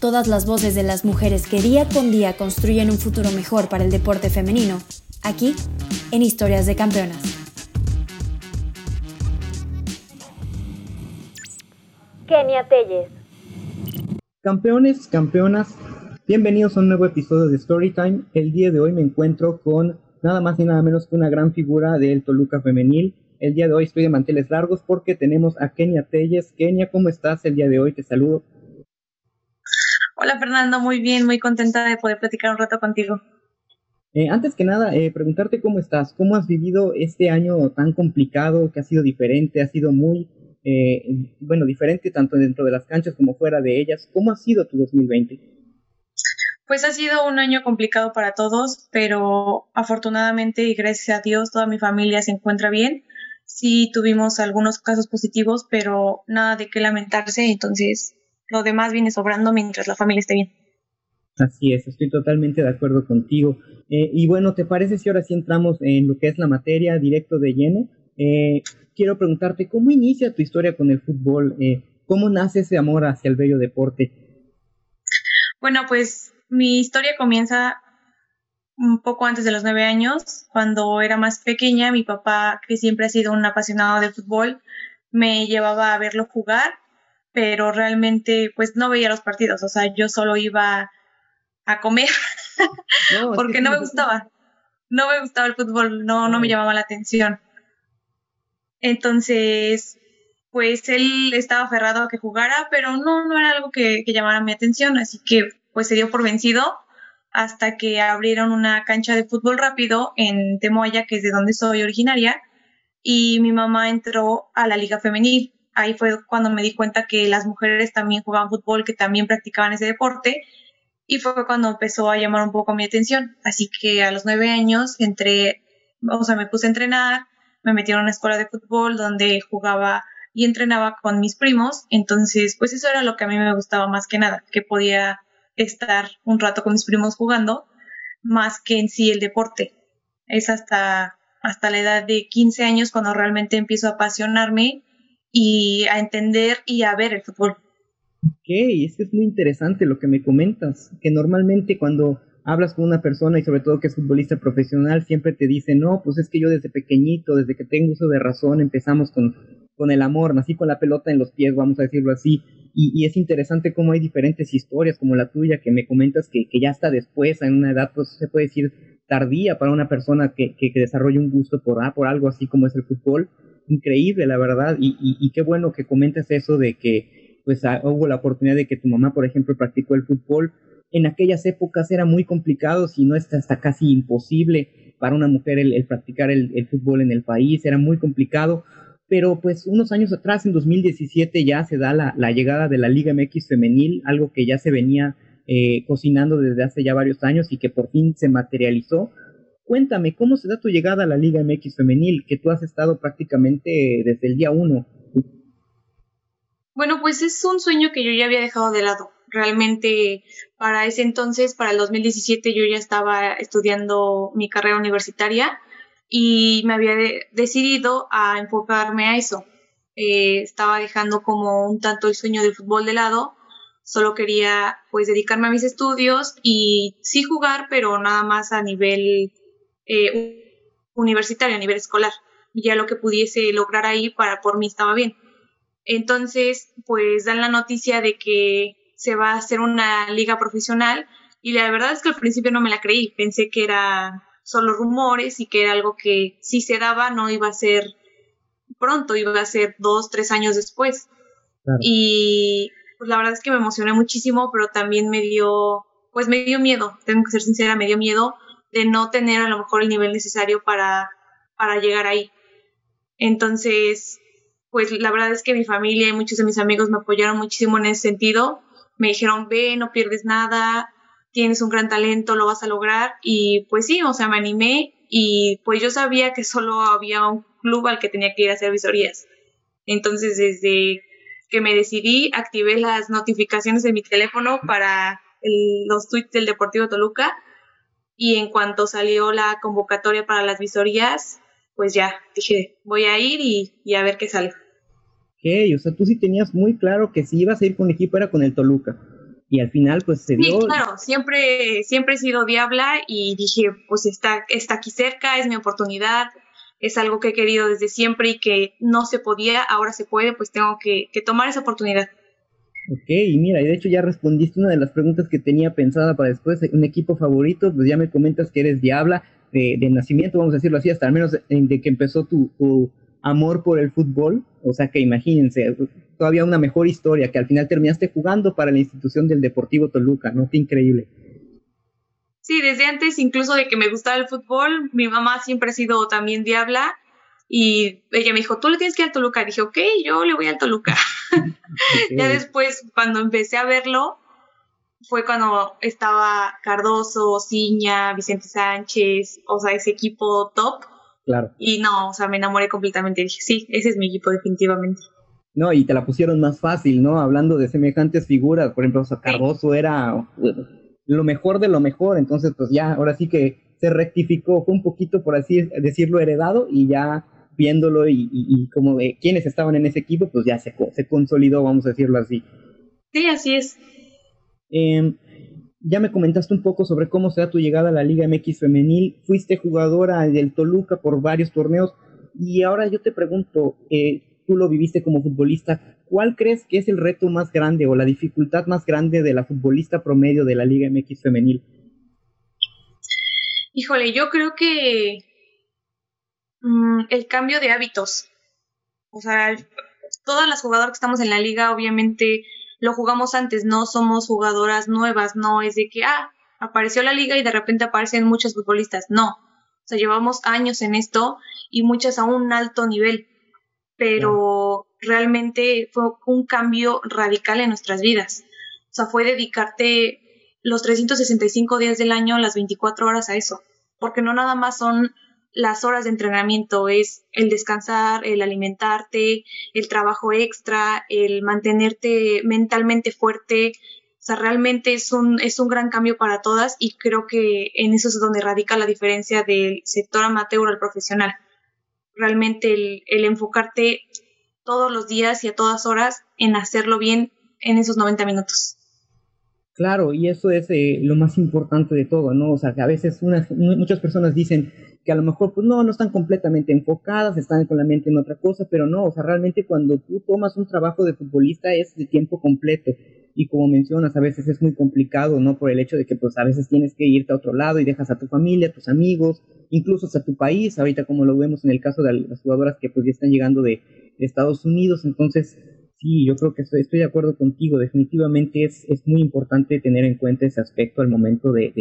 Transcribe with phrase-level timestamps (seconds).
[0.00, 3.82] Todas las voces de las mujeres que día con día construyen un futuro mejor para
[3.82, 4.76] el deporte femenino,
[5.24, 5.54] aquí,
[6.12, 7.16] en Historias de Campeonas.
[12.26, 13.08] Kenia Telles.
[14.42, 15.74] Campeones, campeonas,
[16.26, 18.20] bienvenidos a un nuevo episodio de Storytime.
[18.34, 21.54] El día de hoy me encuentro con nada más y nada menos que una gran
[21.54, 23.14] figura del Toluca femenil.
[23.40, 26.52] El día de hoy estoy de manteles largos porque tenemos a Kenia Telles.
[26.52, 27.92] Kenia, ¿cómo estás el día de hoy?
[27.92, 28.42] Te saludo.
[30.18, 33.20] Hola Fernando, muy bien, muy contenta de poder platicar un rato contigo.
[34.14, 38.72] Eh, antes que nada, eh, preguntarte cómo estás, cómo has vivido este año tan complicado,
[38.72, 40.26] que ha sido diferente, ha sido muy,
[40.64, 41.02] eh,
[41.38, 44.08] bueno, diferente tanto dentro de las canchas como fuera de ellas.
[44.10, 45.38] ¿Cómo ha sido tu 2020?
[46.66, 51.66] Pues ha sido un año complicado para todos, pero afortunadamente y gracias a Dios toda
[51.66, 53.04] mi familia se encuentra bien.
[53.44, 58.15] Sí tuvimos algunos casos positivos, pero nada de qué lamentarse, entonces
[58.48, 60.52] lo demás viene sobrando mientras la familia esté bien.
[61.38, 63.58] Así es, estoy totalmente de acuerdo contigo.
[63.90, 66.98] Eh, y bueno, ¿te parece si ahora sí entramos en lo que es la materia
[66.98, 67.88] directo de lleno?
[68.16, 68.62] Eh,
[68.94, 71.56] quiero preguntarte, ¿cómo inicia tu historia con el fútbol?
[71.60, 74.12] Eh, ¿Cómo nace ese amor hacia el bello deporte?
[75.60, 77.82] Bueno, pues mi historia comienza
[78.78, 83.06] un poco antes de los nueve años, cuando era más pequeña, mi papá, que siempre
[83.06, 84.60] ha sido un apasionado del fútbol,
[85.10, 86.74] me llevaba a verlo jugar
[87.36, 90.90] pero realmente pues no veía los partidos, o sea, yo solo iba
[91.66, 92.08] a comer
[93.34, 94.30] porque no me gustaba,
[94.88, 97.38] no me gustaba el fútbol, no, no me llamaba la atención.
[98.80, 99.98] Entonces,
[100.50, 104.40] pues él estaba aferrado a que jugara, pero no, no era algo que, que llamara
[104.40, 106.78] mi atención, así que pues se dio por vencido
[107.32, 111.82] hasta que abrieron una cancha de fútbol rápido en Temoaya, que es de donde soy
[111.82, 112.40] originaria,
[113.02, 117.28] y mi mamá entró a la liga femenil ahí fue cuando me di cuenta que
[117.28, 120.42] las mujeres también jugaban fútbol, que también practicaban ese deporte,
[121.06, 123.36] y fue cuando empezó a llamar un poco mi atención.
[123.44, 125.62] Así que a los nueve años entré,
[126.10, 127.26] o sea, me puse a entrenar,
[127.62, 132.56] me metí en una escuela de fútbol donde jugaba y entrenaba con mis primos, entonces
[132.58, 135.20] pues eso era lo que a mí me gustaba más que nada, que podía
[135.56, 137.66] estar un rato con mis primos jugando,
[138.22, 139.74] más que en sí el deporte.
[140.26, 144.82] Es hasta, hasta la edad de 15 años cuando realmente empiezo a apasionarme
[145.38, 147.56] y a entender y a ver el fútbol.
[148.24, 153.02] Ok, eso es muy interesante lo que me comentas, que normalmente cuando hablas con una
[153.02, 156.40] persona y sobre todo que es futbolista profesional, siempre te dice, no, pues es que
[156.40, 159.34] yo desde pequeñito, desde que tengo uso de razón, empezamos con,
[159.76, 162.42] con el amor, nací con la pelota en los pies, vamos a decirlo así,
[162.72, 166.60] y, es interesante cómo hay diferentes historias como la tuya que me comentas que, que
[166.60, 168.72] ya está después, en una edad, pues se puede decir
[169.06, 172.46] tardía para una persona que, que, que desarrolle un gusto por, ah, por algo así
[172.46, 173.28] como es el fútbol,
[173.68, 178.16] increíble, la verdad, y, qué bueno que comentes eso de que pues ah, hubo la
[178.16, 180.52] oportunidad de que tu mamá, por ejemplo, practicó el fútbol.
[180.90, 185.58] En aquellas épocas era muy complicado, si no está hasta casi imposible para una mujer
[185.58, 188.64] el, practicar el, fútbol en el país, era muy complicado,
[189.08, 192.88] pero pues unos años atrás, en 2017, ya se da la, la llegada de la
[192.88, 195.16] Liga MX femenil, algo que ya se venía
[195.48, 199.12] eh, cocinando desde hace ya varios años y que por fin se materializó
[199.66, 203.00] Cuéntame, ¿cómo se da tu llegada a la Liga MX femenil, que tú has estado
[203.00, 204.86] prácticamente desde el día uno?
[206.72, 209.10] Bueno, pues es un sueño que yo ya había dejado de lado.
[209.26, 210.22] Realmente
[210.56, 215.58] para ese entonces, para el 2017, yo ya estaba estudiando mi carrera universitaria
[216.08, 216.94] y me había
[217.32, 219.44] decidido a enfocarme a eso.
[219.96, 223.34] Eh, estaba dejando como un tanto el sueño del fútbol de lado,
[223.82, 229.32] solo quería pues dedicarme a mis estudios y sí jugar, pero nada más a nivel
[229.86, 232.12] eh, universitario, a nivel escolar.
[232.54, 235.16] Ya lo que pudiese lograr ahí para por mí estaba bien.
[235.84, 241.06] Entonces, pues dan la noticia de que se va a hacer una liga profesional
[241.42, 243.14] y la verdad es que al principio no me la creí.
[243.16, 247.46] Pensé que era solo rumores y que era algo que si se daba no iba
[247.48, 247.94] a ser
[248.78, 251.08] pronto, iba a ser dos, tres años después.
[251.80, 256.44] Y pues la verdad es que me emocioné muchísimo, pero también me dio, pues me
[256.44, 258.34] dio miedo, tengo que ser sincera, me dio miedo
[258.76, 261.10] de no tener a lo mejor el nivel necesario para,
[261.56, 262.30] para llegar ahí.
[263.18, 264.20] Entonces,
[264.70, 267.78] pues la verdad es que mi familia y muchos de mis amigos me apoyaron muchísimo
[267.78, 268.60] en ese sentido.
[268.98, 270.92] Me dijeron, ve, no pierdes nada,
[271.32, 273.14] tienes un gran talento, lo vas a lograr.
[273.22, 277.46] Y pues sí, o sea, me animé y pues yo sabía que solo había un
[277.62, 279.26] club al que tenía que ir a hacer visorías.
[279.86, 281.02] Entonces, desde
[281.48, 285.20] que me decidí, activé las notificaciones de mi teléfono para
[285.86, 287.36] los tweets del Deportivo Toluca
[288.16, 291.40] y en cuanto salió la convocatoria para las visorías,
[291.74, 293.40] pues ya dije, voy a ir
[293.84, 294.48] y, a ver qué sale.
[294.48, 298.16] Ok, o sea, tú sí tenías muy claro que si ibas a ir con equipo
[298.16, 298.98] era con el Toluca.
[299.48, 300.60] Y al final, pues se dio.
[300.60, 305.46] Sí, claro, siempre, siempre he sido diabla y dije, pues está, está aquí cerca, es
[305.46, 306.26] mi oportunidad,
[306.80, 310.32] es algo que he querido desde siempre y que no se podía, ahora se puede,
[310.32, 312.08] pues tengo que, que tomar esa oportunidad.
[312.88, 316.28] Ok, mira, y de hecho ya respondiste una de las preguntas que tenía pensada para
[316.28, 320.58] después, un equipo favorito, pues ya me comentas que eres diabla de, nacimiento, vamos a
[320.58, 322.90] decirlo así, hasta al menos de que empezó tu,
[323.22, 325.76] amor por el fútbol, o sea que imagínense,
[326.16, 330.30] todavía una mejor historia, que al final terminaste jugando para la institución del Deportivo Toluca,
[330.30, 330.48] ¿no?
[330.48, 331.08] Qué increíble.
[332.40, 336.06] Sí, desde antes incluso de que me gustaba el fútbol, mi mamá siempre ha sido
[336.06, 336.94] también diabla
[337.48, 339.44] y ella me dijo, tú le tienes que ir al Toluca.
[339.44, 340.96] dije, ok, yo le voy al Toluca.
[342.16, 344.18] ya después, cuando empecé a verlo,
[345.08, 350.84] fue cuando estaba Cardoso, Ciña, Vicente Sánchez, o sea, ese equipo top.
[351.24, 351.52] Claro.
[351.58, 353.22] Y no, o sea, me enamoré completamente.
[353.22, 355.02] Dije, sí, ese es mi equipo definitivamente.
[355.54, 357.20] No, y te la pusieron más fácil, ¿no?
[357.20, 360.28] Hablando de semejantes figuras, por ejemplo, Cardoso era
[361.06, 364.82] lo mejor de lo mejor, entonces pues ya, ahora sí que se rectificó, fue un
[364.82, 367.24] poquito, por así decirlo, heredado y ya
[367.56, 371.90] viéndolo y, como quienes estaban en ese equipo, pues ya se, se consolidó, vamos a
[371.90, 372.42] decirlo así.
[373.12, 373.76] Sí, así es.
[374.70, 375.16] Em,
[375.80, 379.16] ya me comentaste un poco sobre cómo será tu llegada a la Liga MX femenil.
[379.24, 381.94] Fuiste jugadora del Toluca por varios torneos
[382.38, 386.88] y ahora yo te pregunto, eh, tú lo viviste como futbolista, ¿cuál crees que es
[386.88, 390.64] el reto más grande o la dificultad más grande de la futbolista promedio de la
[390.64, 391.62] Liga MX femenil?
[393.72, 395.18] Híjole, yo creo que
[396.66, 398.28] Mm, el cambio de hábitos.
[399.10, 399.56] O sea,
[400.24, 402.44] todas las jugadoras que estamos en la liga, obviamente
[402.80, 407.38] lo jugamos antes, no somos jugadoras nuevas, no es de que, ah, apareció la liga
[407.38, 409.28] y de repente aparecen muchos futbolistas, no.
[409.28, 411.38] O sea, llevamos años en esto
[411.70, 413.28] y muchas a un alto nivel,
[413.96, 418.42] pero realmente fue un cambio radical en nuestras vidas.
[418.90, 420.20] O sea, fue dedicarte
[420.62, 423.62] los 365 días del año, las 24 horas a eso,
[424.00, 425.14] porque no nada más son
[425.56, 433.10] las horas de entrenamiento, es el descansar, el alimentarte, el trabajo extra, el mantenerte mentalmente
[433.10, 433.72] fuerte.
[434.18, 437.94] O sea, realmente es un, es un gran cambio para todas y creo que en
[437.94, 441.32] eso es donde radica la diferencia del sector amateur al profesional.
[442.14, 444.02] Realmente el, el enfocarte
[444.62, 448.76] todos los días y a todas horas en hacerlo bien en esos 90 minutos.
[449.72, 452.52] Claro, y eso es eh, lo más importante de todo, ¿no?
[452.52, 454.72] O sea, que a veces unas, muchas personas dicen
[455.06, 458.18] que a lo mejor, pues no, no están completamente enfocadas, están con la mente en
[458.18, 461.94] otra cosa, pero no, o sea, realmente cuando tú tomas un trabajo de futbolista es
[461.96, 462.90] de tiempo completo.
[463.34, 465.58] Y como mencionas, a veces es muy complicado, ¿no?
[465.58, 467.84] Por el hecho de que, pues, a veces tienes que irte a otro lado y
[467.84, 471.64] dejas a tu familia, a tus amigos, incluso hasta tu país, ahorita como lo vemos
[471.64, 473.80] en el caso de las jugadoras que, pues, ya están llegando de
[474.18, 475.56] Estados Unidos, entonces
[475.98, 477.78] Sí, yo creo que estoy, de acuerdo contigo.
[477.78, 481.72] Definitivamente es, es muy importante tener en cuenta ese aspecto al momento de,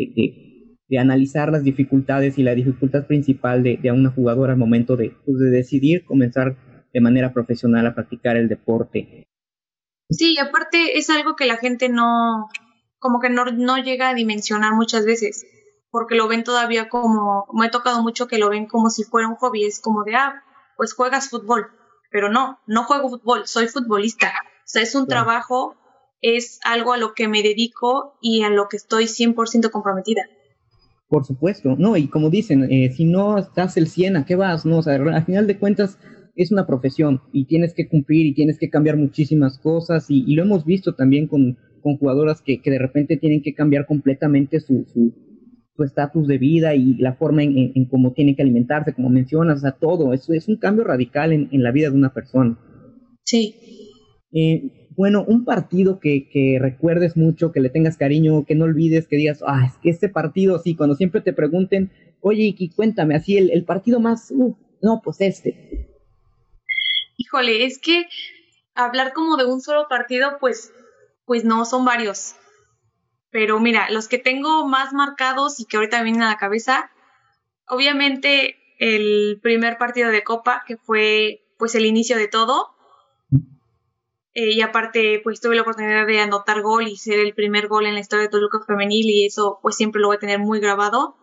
[1.00, 5.40] analizar las dificultades y la dificultad principal de, de una jugadora al momento de, pues,
[5.40, 6.56] de decidir comenzar
[6.94, 9.28] de manera profesional a practicar el deporte.
[10.10, 12.48] Sí, aparte es algo que la gente no,
[13.00, 15.46] como que no, no llega a dimensionar muchas veces,
[15.90, 19.28] porque lo ven todavía como, me ha tocado mucho que lo ven como si fuera
[19.28, 20.44] un hobby, es como de, ah,
[20.78, 21.68] pues juegas fútbol,
[22.12, 24.32] pero no, no juego fútbol, soy futbolista.
[24.60, 25.76] O sea, es un trabajo,
[26.22, 30.24] es algo a lo que me dedico y a lo que estoy 100% comprometida.
[31.08, 34.66] Por supuesto, no, y como dicen, eh, si no estás el 100, ¿a qué vas?
[34.66, 36.00] No, o sea, al final de cuentas
[36.36, 40.44] es una profesión y tienes que cumplir y tienes que cambiar muchísimas cosas y, lo
[40.44, 44.86] hemos visto también con, con jugadoras que, que, de repente tienen que cambiar completamente su,
[44.92, 45.14] su,
[45.76, 49.60] su estatus de vida y la forma en, en, cómo tiene que alimentarse, como mencionas,
[49.60, 50.14] o sea, todo.
[50.14, 52.58] Eso es un cambio radical en, en la vida de una persona.
[53.24, 53.56] Sí.
[54.32, 59.18] Eh, bueno, un partido que, recuerdes mucho, que le tengas cariño, que no olvides, que
[59.18, 63.38] digas, ah, es que este partido, sí, cuando siempre te pregunten, oye, y cuéntame, así
[63.38, 65.90] el, el partido más, uh, no, pues este.
[67.18, 68.06] Híjole, es que
[68.76, 70.72] hablar como de un solo partido, pues,
[71.26, 72.36] pues no, son varios.
[73.32, 76.92] Pero mira, los que tengo más marcados y que ahorita vienen a la cabeza,
[77.68, 82.75] obviamente el primer partido de Copa, que fue pues el inicio de todo.
[84.36, 87.86] Eh, y aparte, pues tuve la oportunidad de anotar gol y ser el primer gol
[87.86, 90.60] en la historia de Toluca Femenil y eso pues siempre lo voy a tener muy
[90.60, 91.16] grabado.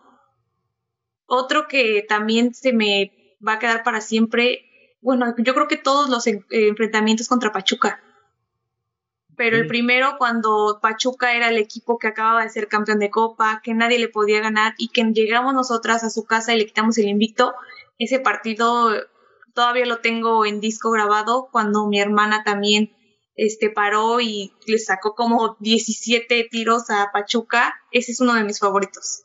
[1.27, 6.09] Otro que también se me va a quedar para siempre, bueno, yo creo que todos
[6.09, 8.01] los enfrentamientos contra Pachuca.
[9.35, 13.61] Pero el primero cuando Pachuca era el equipo que acababa de ser campeón de Copa,
[13.63, 16.97] que nadie le podía ganar y que llegamos nosotras a su casa y le quitamos
[16.97, 17.53] el invicto,
[17.99, 18.91] ese partido
[19.53, 22.91] todavía lo tengo en disco grabado cuando mi hermana también
[23.35, 27.73] este paró y le sacó como 17 tiros a Pachuca.
[27.91, 29.23] Ese es uno de mis favoritos.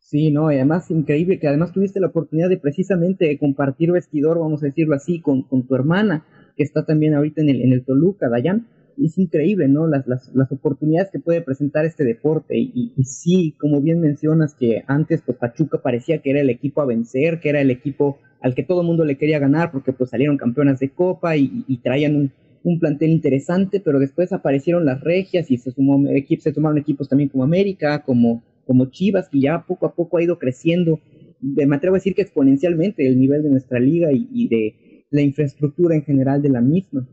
[0.00, 4.62] Sí, no, y además increíble que además tuviste la oportunidad de precisamente compartir vestidor, vamos
[4.62, 6.24] a decirlo así, con, con tu hermana,
[6.56, 8.68] que está también ahorita en el, en el Toluca, Dayan.
[9.02, 9.86] Es increíble, ¿no?
[9.88, 12.56] Las, las, las oportunidades que puede presentar este deporte.
[12.56, 16.80] Y, y, sí, como bien mencionas, que antes pues Pachuca parecía que era el equipo
[16.80, 19.92] a vencer, que era el equipo al que todo el mundo le quería ganar porque
[19.92, 22.32] pues salieron campeonas de Copa y, y traían un,
[22.68, 26.04] un plantel interesante, pero después aparecieron las regias y se, sumó,
[26.38, 30.22] se sumaron equipos también como América, como como Chivas, que ya poco a poco ha
[30.22, 31.00] ido creciendo,
[31.40, 35.94] me atrevo a decir que exponencialmente el nivel de nuestra liga y, de la infraestructura
[35.94, 37.08] en general de la misma.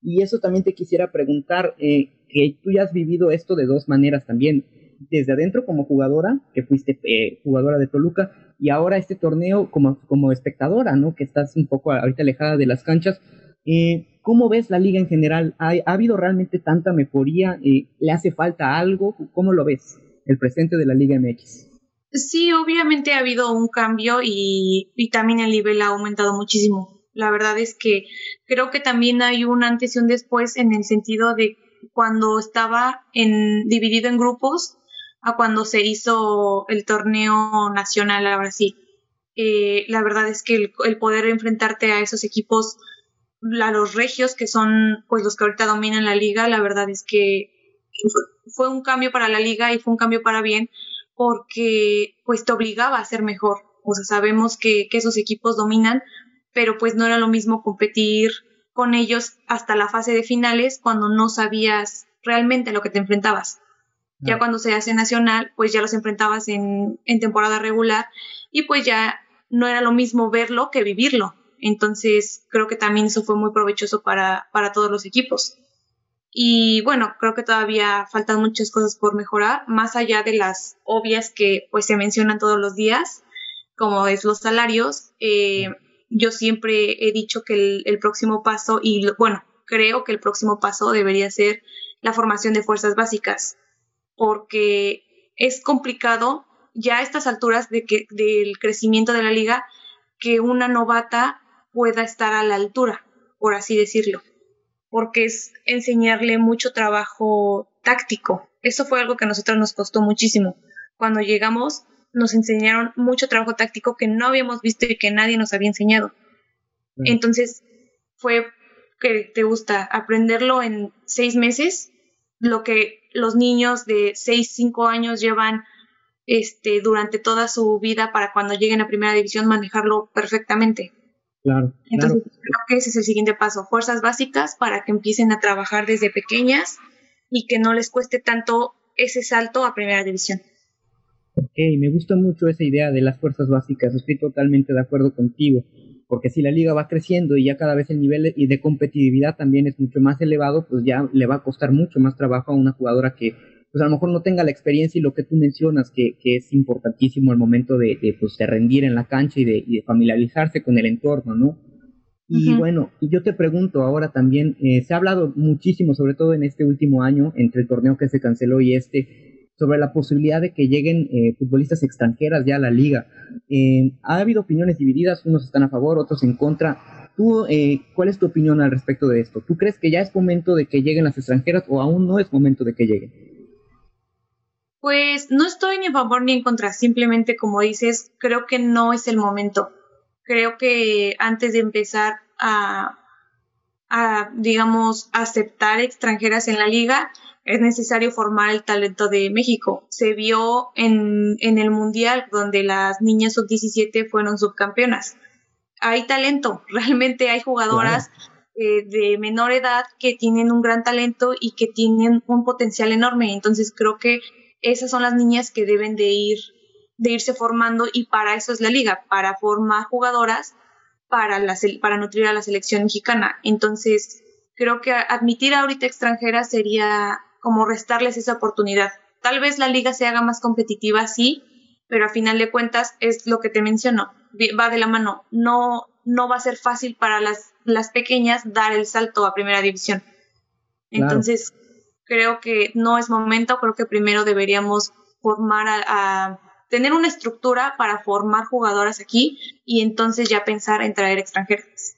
[0.00, 3.88] Y eso también te quisiera preguntar, eh, que tú ya has vivido esto de dos
[3.88, 4.64] maneras también,
[5.10, 9.98] desde adentro como jugadora, que fuiste eh, jugadora de Toluca, y ahora este torneo como,
[10.06, 11.16] como espectadora, ¿no?
[11.16, 13.20] Que estás un poco ahorita alejada de las canchas.
[13.64, 15.54] Eh, ¿Cómo ves la liga en general?
[15.58, 17.58] ¿Ha, ¿Ha, habido realmente tanta mejoría?
[17.60, 19.16] ¿Le hace falta algo?
[19.34, 19.98] ¿Cómo lo ves?
[20.26, 21.68] el presente de la Liga MX.
[22.12, 27.00] Sí, obviamente ha habido un cambio y, y también el nivel ha aumentado muchísimo.
[27.14, 28.04] La verdad es que
[28.46, 31.56] creo que también hay un antes y un después en el sentido de
[31.92, 34.78] cuando estaba en, dividido en grupos
[35.22, 38.76] a cuando se hizo el torneo nacional ahora sí.
[39.34, 42.76] Eh, la verdad es que el, el, poder enfrentarte a esos equipos,
[43.60, 47.04] a los regios que son pues los que ahorita dominan la liga, la verdad es
[47.06, 47.50] que
[48.46, 50.70] fue un cambio para la liga y fue un cambio para bien
[51.14, 53.62] porque pues te obligaba a ser mejor.
[53.84, 56.02] O sea, sabemos que, que esos equipos dominan,
[56.52, 58.30] pero pues no era lo mismo competir
[58.72, 63.58] con ellos hasta la fase de finales cuando no sabías realmente lo que te enfrentabas.
[64.24, 68.06] Ya cuando se hace nacional, pues ya los enfrentabas en, en, temporada regular
[68.52, 69.18] y pues ya
[69.50, 71.34] no era lo mismo verlo que vivirlo.
[71.62, 75.56] Entonces creo que también eso fue muy provechoso para, para todos los equipos.
[76.30, 81.30] Y bueno, creo que todavía faltan muchas cosas por mejorar, más allá de las obvias
[81.30, 83.22] que pues se mencionan todos los días,
[83.76, 85.12] como es los salarios.
[85.20, 85.68] Eh,
[86.10, 90.58] yo siempre he dicho que el, el próximo paso, y bueno, creo que el próximo
[90.58, 91.62] paso debería ser
[92.00, 93.56] la formación de fuerzas básicas,
[94.16, 95.04] porque
[95.36, 99.64] es complicado ya a estas alturas de que, del crecimiento de la liga
[100.18, 101.41] que una novata
[101.72, 103.04] pueda estar a la altura,
[103.38, 104.22] por así decirlo
[104.92, 108.50] porque es enseñarle mucho trabajo táctico.
[108.60, 110.54] Eso fue algo que a nosotros nos costó muchísimo.
[110.98, 115.54] Cuando llegamos nos enseñaron mucho trabajo táctico que no habíamos visto y que nadie nos
[115.54, 116.12] había enseñado.
[116.98, 117.64] Entonces
[118.16, 118.48] fue
[119.00, 121.90] que te gusta aprenderlo en seis meses,
[122.38, 125.64] lo que los niños de seis, cinco años llevan
[126.26, 130.92] este, durante toda su vida para cuando lleguen a primera división manejarlo perfectamente.
[131.42, 131.74] Claro.
[131.90, 132.40] Entonces, claro.
[132.40, 136.10] creo que ese es el siguiente paso, fuerzas básicas para que empiecen a trabajar desde
[136.10, 136.78] pequeñas
[137.30, 140.40] y que no les cueste tanto ese salto a primera división.
[141.34, 145.64] Ok, me gusta mucho esa idea de las fuerzas básicas, estoy totalmente de acuerdo contigo,
[146.06, 149.36] porque si la liga va creciendo y ya cada vez el nivel de, de competitividad
[149.36, 152.54] también es mucho más elevado, pues ya le va a costar mucho más trabajo a
[152.54, 153.34] una jugadora que
[153.72, 156.36] pues a lo mejor no tenga la experiencia y lo que tú mencionas, que, que
[156.36, 159.76] es importantísimo el momento de, de, pues, de rendir en la cancha y de, y
[159.76, 161.58] de, familiarizarse con el entorno, ¿no?
[162.28, 162.58] Y uh -huh.
[162.58, 166.44] bueno, y yo te pregunto ahora también, eh, se ha hablado muchísimo, sobre todo en
[166.44, 169.08] este último año, entre el torneo que se canceló y este,
[169.58, 173.06] sobre la posibilidad de que lleguen eh, futbolistas extranjeras ya a la liga.
[173.48, 176.78] Eh, ha habido opiniones divididas, unos están a favor, otros en contra.
[177.16, 179.42] ¿Tú, eh, cuál es tu opinión al respecto de esto?
[179.46, 182.32] ¿Tú crees que ya es momento de que lleguen las extranjeras o aún no es
[182.32, 183.12] momento de que lleguen?
[184.82, 188.92] Pues no estoy ni a favor ni en contra, simplemente como dices, creo que no
[188.92, 189.70] es el momento.
[190.24, 192.98] Creo que antes de empezar a,
[193.88, 197.12] a digamos, aceptar extranjeras en la liga,
[197.44, 199.86] es necesario formar el talento de México.
[199.88, 205.16] Se vio en, el Mundial, donde las niñas sub-17 fueron subcampeonas.
[205.80, 208.10] Hay talento, realmente hay jugadoras
[208.56, 213.32] eh, de menor edad que tienen un gran talento y que tienen un potencial enorme.
[213.32, 214.18] Entonces creo que
[214.62, 216.38] esas son las niñas que deben de ir
[216.96, 220.54] de irse formando y para eso es la liga, para formar jugadoras
[221.08, 223.38] para, la, para nutrir a la selección mexicana.
[223.42, 224.22] Entonces,
[224.54, 228.92] creo que admitir ahorita extranjeras sería como restarles esa oportunidad.
[229.20, 231.42] Tal vez la liga se haga más competitiva, sí,
[231.88, 234.12] pero a final de cuentas es lo que te menciono,
[234.58, 235.24] va de la mano.
[235.30, 239.60] No, no va a ser fácil para las, las pequeñas dar el salto a primera
[239.60, 240.02] división.
[240.90, 241.52] Entonces,
[242.12, 244.92] creo que no es momento, creo que primero deberíamos
[245.22, 246.38] formar a,
[246.68, 251.96] tener una estructura para formar jugadoras aquí y entonces ya pensar en traer extranjeras.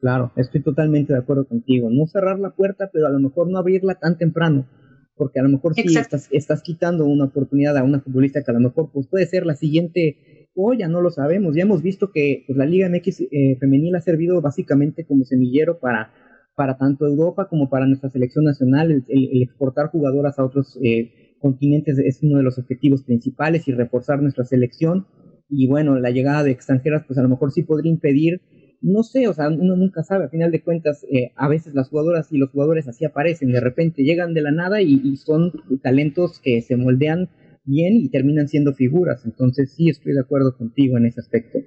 [0.00, 1.90] Claro, estoy totalmente de acuerdo contigo.
[1.90, 4.68] No cerrar la puerta, pero a lo mejor no abrirla tan temprano,
[5.16, 8.54] porque a lo mejor sí estás, estás, quitando una oportunidad a una futbolista que a
[8.54, 11.54] lo mejor pues, puede ser la siguiente o ya no lo sabemos.
[11.54, 15.78] Ya hemos visto que pues, la Liga MX eh, femenil ha servido básicamente como semillero
[15.78, 16.12] para
[16.54, 21.98] para tanto Europa como para nuestra selección nacional, el, exportar jugadoras a otros eh, continentes
[21.98, 25.06] es uno de los objetivos principales y reforzar nuestra selección.
[25.48, 28.42] Y bueno, la llegada de extranjeras, pues a lo mejor sí podría impedir,
[28.82, 31.88] no sé, o sea, uno nunca sabe, a final de cuentas, eh, a veces las
[31.88, 35.52] jugadoras y los jugadores así aparecen, de repente llegan de la nada y, y son
[35.82, 37.28] talentos que se moldean
[37.64, 39.24] bien y terminan siendo figuras.
[39.24, 41.58] Entonces sí estoy de acuerdo contigo en ese aspecto.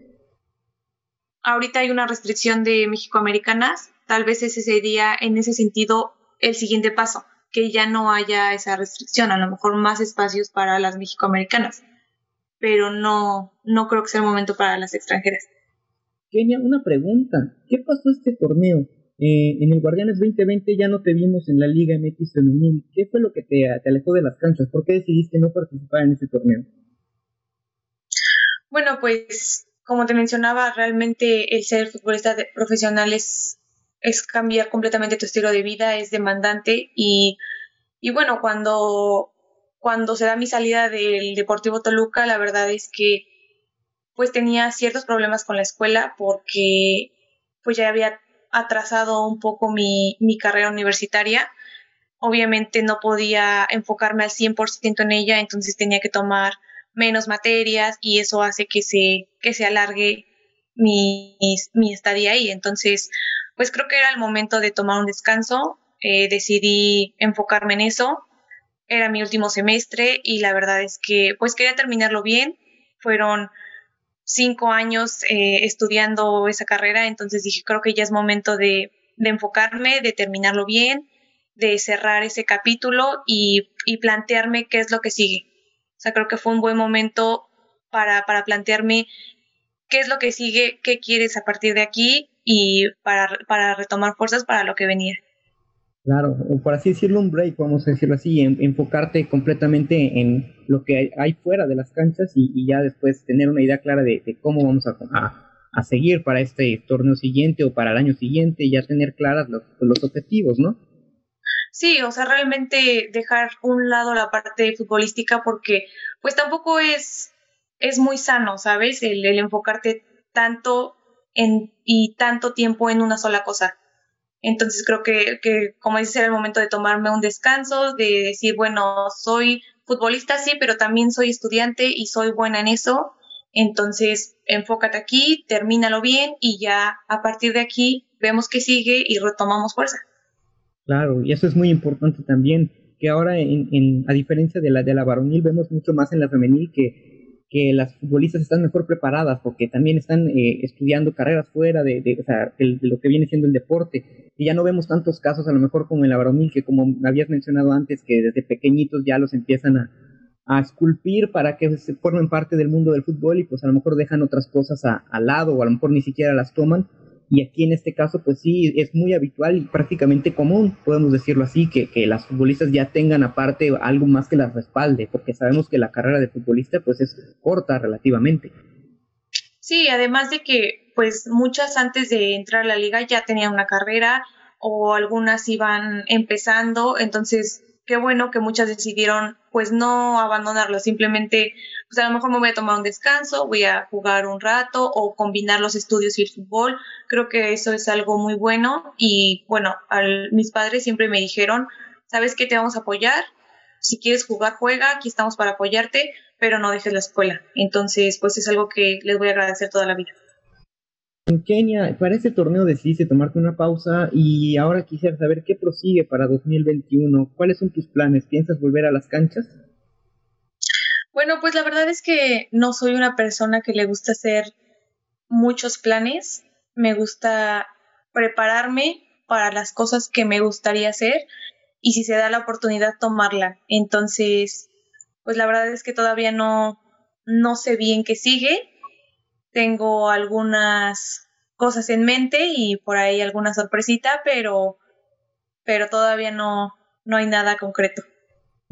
[1.44, 6.92] Ahorita hay una restricción de México-Americanas tal vez ese sería en ese sentido el siguiente
[6.92, 11.84] paso, que ya no haya esa restricción, a lo mejor más espacios para las mexicoamericanas,
[12.60, 15.48] pero no, no creo que sea el momento para las extranjeras.
[16.30, 18.88] Kenia, una pregunta, ¿qué pasó este torneo?
[19.20, 22.84] Eh, en el Guardianes 2020 ya no te vimos en la Liga MX femenil.
[22.94, 24.68] ¿Qué fue lo que te, te alejó de las canchas?
[24.72, 26.66] ¿Por qué decidiste no participar en ese torneo?
[28.72, 33.60] Bueno, pues como te mencionaba, realmente el ser futbolista profesional es
[34.04, 37.38] es cambiar completamente tu estilo de vida, es demandante y,
[38.02, 39.32] y bueno, cuando,
[39.80, 43.26] cuando se da mi salida del Deportivo Toluca, la verdad es que
[44.14, 47.12] pues tenía ciertos problemas con la escuela porque
[47.64, 48.20] pues ya había
[48.52, 51.50] atrasado un poco mi, mi carrera universitaria.
[52.20, 56.54] Obviamente no podía enfocarme al 100% en ella, entonces tenía que tomar
[56.94, 60.26] menos materias y eso hace que se, que se alargue
[60.76, 61.38] mi,
[61.74, 62.50] mi estadía ahí.
[62.50, 63.10] Entonces,
[63.56, 65.80] pues creo que era el momento de tomar un descanso.
[66.02, 68.26] Eh, decidí enfocarme en eso.
[68.88, 72.58] Era mi último semestre y la verdad es que pues quería terminarlo bien.
[73.00, 73.50] Fueron
[74.24, 80.02] cinco años eh, estudiando esa carrera, entonces dije, creo que ya es momento de, enfocarme,
[80.02, 81.10] de terminarlo bien,
[81.56, 85.46] de cerrar ese capítulo y, y, plantearme qué es lo que sigue.
[86.04, 87.44] O sea, creo que fue un buen momento
[87.90, 89.08] para, para plantearme
[89.88, 94.16] qué es lo que sigue, qué quieres a partir de aquí y para, para retomar
[94.18, 95.16] fuerzas para lo que venía.
[96.04, 100.84] Claro, o por así decirlo, un break, vamos a decirlo así, enfocarte completamente en lo
[100.84, 104.62] que hay, fuera de las canchas y, ya después tener una idea clara de, cómo
[104.66, 104.98] vamos a,
[105.72, 109.48] a, seguir para este torneo siguiente o para el año siguiente, y ya tener claras
[109.48, 110.76] los, los objetivos, ¿no?
[111.74, 115.88] Sí, o sea, realmente dejar un lado la parte futbolística porque
[116.22, 117.34] pues tampoco es,
[117.80, 119.02] es muy sano, ¿sabes?
[119.02, 120.96] El, enfocarte tanto
[121.84, 123.76] y tanto tiempo en una sola cosa.
[124.44, 128.56] Entonces creo que, que, como dices, era el momento de tomarme un descanso, de decir,
[128.56, 133.14] bueno, soy futbolista, sí, pero también soy estudiante y soy buena en eso.
[133.52, 139.18] Entonces, enfócate aquí, termínalo bien y ya a partir de aquí vemos que sigue y
[139.18, 139.98] retomamos fuerza.
[140.86, 144.84] Claro, y eso es muy importante también, que ahora, en, en, a diferencia de la,
[144.84, 147.14] de la varonil, vemos mucho más en la femenil que
[147.54, 152.02] que las futbolistas están mejor preparadas porque también están eh, estudiando carreras fuera de,
[152.58, 154.32] lo que viene siendo el deporte.
[154.36, 156.96] Y ya no vemos tantos casos, a lo mejor como en la varonil, que como
[157.06, 159.92] habías mencionado antes, que desde pequeñitos ya los empiezan a,
[160.60, 163.96] esculpir para que se formen parte del mundo del fútbol y pues a lo mejor
[163.96, 166.88] dejan otras cosas al lado o a lo mejor ni siquiera las toman
[167.36, 171.44] y aquí en este caso, pues sí, es muy habitual y prácticamente común, podemos decirlo
[171.44, 175.68] así, que, que las futbolistas ya tengan aparte algo más que las respalde, porque sabemos
[175.68, 178.52] que la carrera de futbolista pues es corta relativamente.
[179.60, 183.66] Sí, además de que pues muchas antes de entrar a la liga ya tenían una
[183.66, 184.24] carrera
[184.60, 191.56] o algunas iban empezando, entonces qué bueno que muchas decidieron pues no abandonarlo, simplemente
[191.94, 194.90] pues a lo mejor me voy a tomar un descanso, voy a jugar un rato
[194.90, 196.78] o combinar los estudios y el fútbol.
[197.08, 201.68] Creo que eso es algo muy bueno y bueno, al, mis padres siempre me dijeron,
[202.08, 203.24] sabes que te vamos a apoyar,
[203.80, 207.42] si quieres jugar, juega, aquí estamos para apoyarte, pero no dejes la escuela.
[207.54, 210.14] Entonces, pues es algo que les voy a agradecer toda la vida.
[211.28, 216.06] En Kenia, para este torneo decidiste tomarte una pausa y ahora quisiera saber qué prosigue
[216.06, 217.34] para 2021.
[217.36, 218.26] ¿Cuáles son tus planes?
[218.26, 219.48] ¿Piensas volver a las canchas?
[221.14, 224.56] Bueno, pues la verdad es que no soy una persona que le gusta hacer
[225.30, 226.44] muchos planes.
[226.74, 227.68] Me gusta
[228.14, 231.28] prepararme para las cosas que me gustaría hacer
[231.82, 233.60] y si se da la oportunidad tomarla.
[233.68, 234.70] Entonces,
[235.24, 236.82] pues la verdad es que todavía no,
[237.26, 238.72] no sé bien qué sigue.
[239.52, 244.80] Tengo algunas cosas en mente y por ahí alguna sorpresita, pero,
[245.64, 246.74] pero todavía no,
[247.06, 248.02] no hay nada concreto.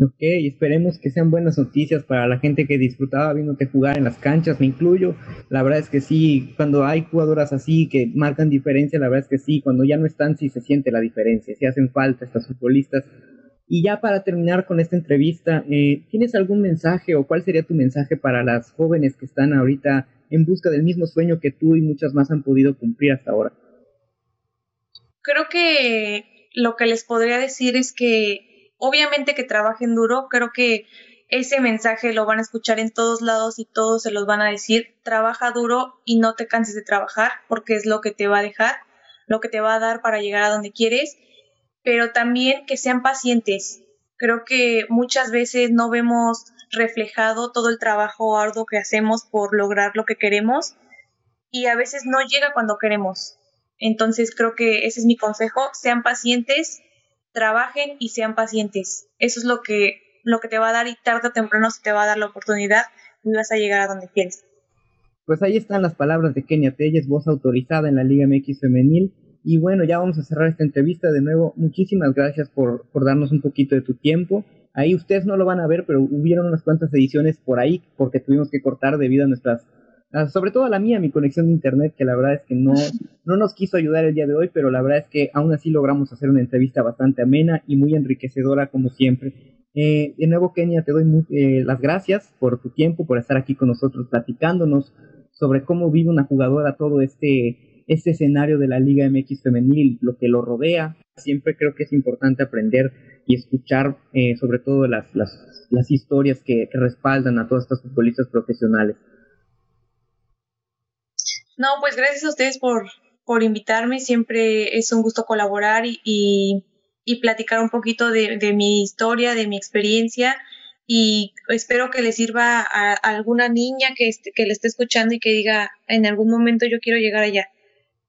[0.03, 4.17] Ok, esperemos que sean buenas noticias para la gente que disfrutaba viéndote jugar en las
[4.17, 5.15] canchas, me incluyo.
[5.49, 9.29] La verdad es que sí, cuando hay jugadoras así que marcan diferencia, la verdad es
[9.29, 12.47] que sí, cuando ya no están, sí se siente la diferencia, sí hacen falta estas
[12.47, 13.03] futbolistas.
[13.67, 17.75] Y ya para terminar con esta entrevista, eh, ¿tienes algún mensaje o cuál sería tu
[17.75, 21.81] mensaje para las jóvenes que están ahorita en busca del mismo sueño que tú y
[21.81, 23.53] muchas más han podido cumplir hasta ahora?
[25.21, 28.47] Creo que lo que les podría decir es que
[28.81, 30.87] obviamente que trabajen duro, creo que
[31.29, 34.49] ese mensaje lo van a escuchar en todos lados y todos se los van a
[34.49, 38.39] decir, trabaja duro y no te canses de trabajar porque es lo que te va
[38.39, 38.75] a dejar,
[39.27, 41.15] lo que te va a dar para llegar a donde quieres,
[41.83, 43.83] pero también que sean pacientes.
[44.17, 49.91] Creo que muchas veces no vemos reflejado todo el trabajo arduo que hacemos por lograr
[49.93, 50.75] lo que queremos
[51.51, 53.37] y a veces no llega cuando queremos.
[53.77, 56.81] Entonces creo que ese es mi consejo, sean pacientes
[57.33, 59.07] trabajen y sean pacientes.
[59.19, 61.81] Eso es lo que, lo que te va a dar y tarde o temprano se
[61.81, 62.83] te va a dar la oportunidad
[63.23, 64.45] y vas a llegar a donde quieres.
[65.25, 69.13] Pues ahí están las palabras de Kenia Telles, voz autorizada en la Liga MX Femenil.
[69.43, 71.53] Y bueno, ya vamos a cerrar esta entrevista de nuevo.
[71.55, 74.45] Muchísimas gracias por, por darnos un poquito de tu tiempo.
[74.73, 78.19] Ahí ustedes no lo van a ver, pero hubieron unas cuantas ediciones por ahí porque
[78.19, 79.65] tuvimos que cortar debido a nuestras
[80.31, 82.73] sobre todo a la mía, mi conexión de internet, que la verdad es que no,
[83.25, 85.69] no nos quiso ayudar el día de hoy, pero la verdad es que aún así
[85.69, 89.33] logramos hacer una entrevista bastante amena y muy enriquecedora como siempre.
[89.73, 93.55] Eh, de nuevo, Kenia, te doy eh, las gracias por tu tiempo, por estar aquí
[93.55, 94.93] con nosotros platicándonos
[95.31, 100.17] sobre cómo vive una jugadora todo este, este escenario de la Liga MX femenil, lo
[100.17, 100.97] que lo rodea.
[101.15, 102.91] Siempre creo que es importante aprender
[103.25, 107.81] y escuchar eh, sobre todo las, las, las historias que, que respaldan a todas estas
[107.81, 108.97] futbolistas profesionales.
[111.57, 112.89] No, pues gracias a ustedes por,
[113.25, 113.99] por invitarme.
[113.99, 116.63] Siempre es un gusto colaborar y,
[117.05, 120.37] y, platicar un poquito de, de, mi historia, de mi experiencia.
[120.87, 125.29] Y espero que le sirva a, alguna niña que, que le esté escuchando y que
[125.31, 127.49] diga, en algún momento yo quiero llegar allá.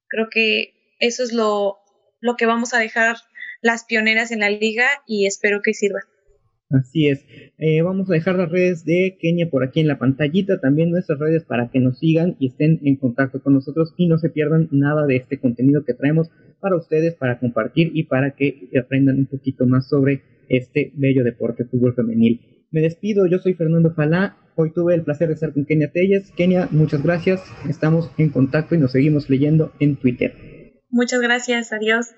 [0.07, 1.79] Creo que eso es lo,
[2.19, 3.17] lo que vamos a dejar
[3.61, 6.01] las pioneras en la liga y espero que sirva.
[6.69, 7.25] Así es.
[7.57, 11.19] Eh, vamos a dejar las redes de Kenia por aquí en la pantallita, también nuestras
[11.19, 14.69] redes para que nos sigan y estén en contacto con nosotros y no se pierdan
[14.71, 19.25] nada de este contenido que traemos para ustedes, para compartir y para que aprendan un
[19.27, 22.41] poquito más sobre este bello deporte fútbol femenil.
[22.71, 26.31] Me despido, yo soy Fernando Falá, hoy tuve el placer de estar con Kenia Telles.
[26.31, 30.33] Kenia, muchas gracias, estamos en contacto y nos seguimos leyendo en Twitter.
[30.89, 32.15] Muchas gracias, adiós.